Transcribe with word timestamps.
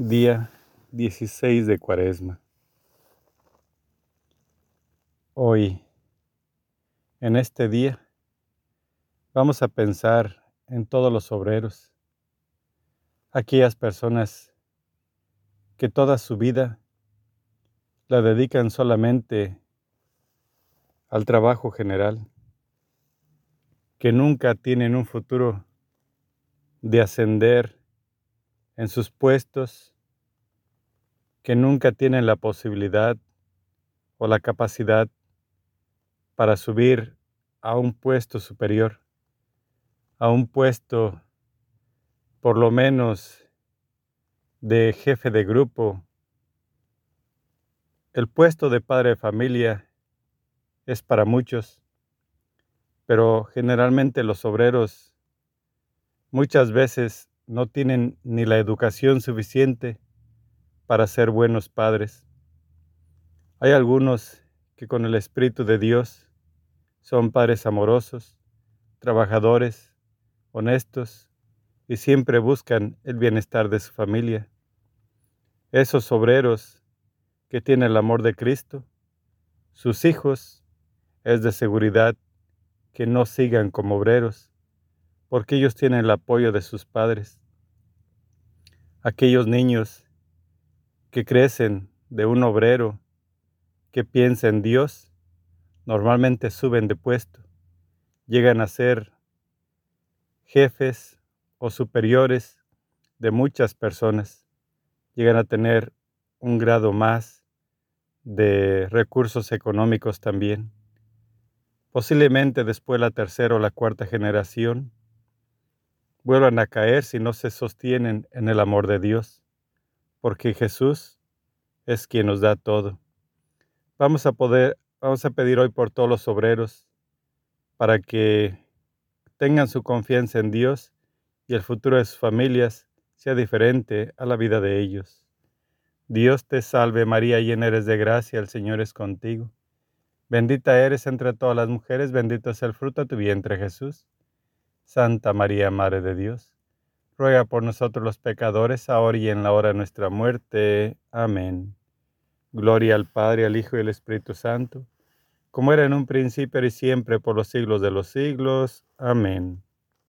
Día 0.00 0.52
16 0.92 1.66
de 1.66 1.76
Cuaresma. 1.76 2.40
Hoy, 5.34 5.84
en 7.18 7.34
este 7.34 7.68
día, 7.68 8.08
vamos 9.34 9.60
a 9.60 9.66
pensar 9.66 10.44
en 10.68 10.86
todos 10.86 11.12
los 11.12 11.32
obreros, 11.32 11.92
aquellas 13.32 13.74
personas 13.74 14.54
que 15.76 15.88
toda 15.88 16.18
su 16.18 16.36
vida 16.36 16.78
la 18.06 18.22
dedican 18.22 18.70
solamente 18.70 19.60
al 21.08 21.24
trabajo 21.24 21.72
general, 21.72 22.24
que 23.98 24.12
nunca 24.12 24.54
tienen 24.54 24.94
un 24.94 25.06
futuro 25.06 25.64
de 26.82 27.00
ascender 27.00 27.77
en 28.78 28.86
sus 28.88 29.10
puestos 29.10 29.92
que 31.42 31.56
nunca 31.56 31.90
tienen 31.90 32.26
la 32.26 32.36
posibilidad 32.36 33.16
o 34.18 34.28
la 34.28 34.38
capacidad 34.38 35.08
para 36.36 36.56
subir 36.56 37.16
a 37.60 37.76
un 37.76 37.92
puesto 37.92 38.38
superior, 38.38 39.00
a 40.18 40.30
un 40.30 40.46
puesto 40.46 41.20
por 42.40 42.56
lo 42.56 42.70
menos 42.70 43.44
de 44.60 44.92
jefe 44.92 45.32
de 45.32 45.44
grupo. 45.44 46.06
El 48.12 48.28
puesto 48.28 48.70
de 48.70 48.80
padre 48.80 49.10
de 49.10 49.16
familia 49.16 49.90
es 50.86 51.02
para 51.02 51.24
muchos, 51.24 51.82
pero 53.06 53.42
generalmente 53.42 54.22
los 54.22 54.44
obreros 54.44 55.16
muchas 56.30 56.70
veces 56.70 57.27
no 57.48 57.66
tienen 57.66 58.18
ni 58.24 58.44
la 58.44 58.58
educación 58.58 59.22
suficiente 59.22 59.98
para 60.86 61.06
ser 61.06 61.30
buenos 61.30 61.70
padres. 61.70 62.26
Hay 63.58 63.72
algunos 63.72 64.44
que 64.76 64.86
con 64.86 65.06
el 65.06 65.14
Espíritu 65.14 65.64
de 65.64 65.78
Dios 65.78 66.30
son 67.00 67.32
padres 67.32 67.64
amorosos, 67.64 68.38
trabajadores, 68.98 69.94
honestos 70.52 71.30
y 71.88 71.96
siempre 71.96 72.38
buscan 72.38 72.98
el 73.02 73.16
bienestar 73.16 73.70
de 73.70 73.80
su 73.80 73.94
familia. 73.94 74.50
Esos 75.72 76.12
obreros 76.12 76.84
que 77.48 77.62
tienen 77.62 77.90
el 77.90 77.96
amor 77.96 78.22
de 78.22 78.34
Cristo, 78.34 78.84
sus 79.72 80.04
hijos, 80.04 80.66
es 81.24 81.42
de 81.42 81.52
seguridad 81.52 82.14
que 82.92 83.06
no 83.06 83.24
sigan 83.24 83.70
como 83.70 83.96
obreros, 83.96 84.52
porque 85.28 85.56
ellos 85.56 85.74
tienen 85.74 86.00
el 86.00 86.10
apoyo 86.10 86.52
de 86.52 86.62
sus 86.62 86.84
padres. 86.84 87.40
Aquellos 89.02 89.46
niños 89.46 90.04
que 91.10 91.24
crecen 91.24 91.90
de 92.08 92.26
un 92.26 92.42
obrero 92.42 92.98
que 93.92 94.04
piensa 94.04 94.48
en 94.48 94.62
Dios, 94.62 95.12
normalmente 95.86 96.50
suben 96.50 96.88
de 96.88 96.96
puesto, 96.96 97.40
llegan 98.26 98.60
a 98.60 98.66
ser 98.66 99.12
jefes 100.44 101.18
o 101.58 101.70
superiores 101.70 102.58
de 103.18 103.30
muchas 103.30 103.74
personas, 103.74 104.46
llegan 105.14 105.36
a 105.36 105.44
tener 105.44 105.92
un 106.38 106.58
grado 106.58 106.92
más 106.92 107.44
de 108.22 108.86
recursos 108.90 109.52
económicos 109.52 110.20
también. 110.20 110.70
Posiblemente 111.90 112.64
después 112.64 113.00
la 113.00 113.10
tercera 113.10 113.56
o 113.56 113.58
la 113.58 113.70
cuarta 113.70 114.06
generación 114.06 114.92
vuelvan 116.22 116.58
a 116.58 116.66
caer 116.66 117.04
si 117.04 117.18
no 117.18 117.32
se 117.32 117.50
sostienen 117.50 118.26
en 118.32 118.48
el 118.48 118.60
amor 118.60 118.86
de 118.86 118.98
Dios, 118.98 119.42
porque 120.20 120.54
Jesús 120.54 121.18
es 121.86 122.06
quien 122.06 122.26
nos 122.26 122.40
da 122.40 122.56
todo. 122.56 122.98
Vamos 123.98 124.26
a 124.26 124.32
poder, 124.32 124.78
vamos 125.00 125.24
a 125.24 125.30
pedir 125.30 125.58
hoy 125.58 125.70
por 125.70 125.90
todos 125.90 126.08
los 126.08 126.28
obreros 126.28 126.86
para 127.76 127.98
que 127.98 128.64
tengan 129.38 129.68
su 129.68 129.82
confianza 129.82 130.38
en 130.40 130.50
Dios 130.50 130.92
y 131.46 131.54
el 131.54 131.62
futuro 131.62 131.96
de 131.96 132.04
sus 132.04 132.18
familias 132.18 132.88
sea 133.14 133.34
diferente 133.34 134.12
a 134.16 134.26
la 134.26 134.36
vida 134.36 134.60
de 134.60 134.80
ellos. 134.80 135.24
Dios 136.08 136.46
te 136.46 136.62
salve 136.62 137.04
María, 137.06 137.40
llena 137.40 137.66
eres 137.66 137.86
de 137.86 137.96
gracia, 137.96 138.38
el 138.38 138.48
Señor 138.48 138.80
es 138.80 138.92
contigo. 138.92 139.50
Bendita 140.28 140.78
eres 140.78 141.06
entre 141.06 141.32
todas 141.32 141.56
las 141.56 141.68
mujeres, 141.68 142.12
bendito 142.12 142.50
es 142.50 142.62
el 142.62 142.74
fruto 142.74 143.02
de 143.02 143.08
tu 143.08 143.16
vientre 143.16 143.56
Jesús. 143.58 144.06
Santa 144.88 145.34
María, 145.34 145.70
Madre 145.70 146.00
de 146.00 146.14
Dios, 146.14 146.54
ruega 147.18 147.44
por 147.44 147.62
nosotros 147.62 148.02
los 148.02 148.16
pecadores, 148.16 148.88
ahora 148.88 149.18
y 149.18 149.28
en 149.28 149.42
la 149.42 149.52
hora 149.52 149.68
de 149.68 149.74
nuestra 149.74 150.08
muerte. 150.08 150.96
Amén. 151.10 151.76
Gloria 152.52 152.94
al 152.94 153.04
Padre, 153.04 153.44
al 153.44 153.58
Hijo 153.58 153.76
y 153.76 153.80
al 153.80 153.90
Espíritu 153.90 154.32
Santo, 154.32 154.86
como 155.50 155.74
era 155.74 155.84
en 155.84 155.92
un 155.92 156.06
principio 156.06 156.64
y 156.64 156.70
siempre 156.70 157.20
por 157.20 157.36
los 157.36 157.48
siglos 157.48 157.82
de 157.82 157.90
los 157.90 158.06
siglos. 158.06 158.82
Amén. 158.96 159.62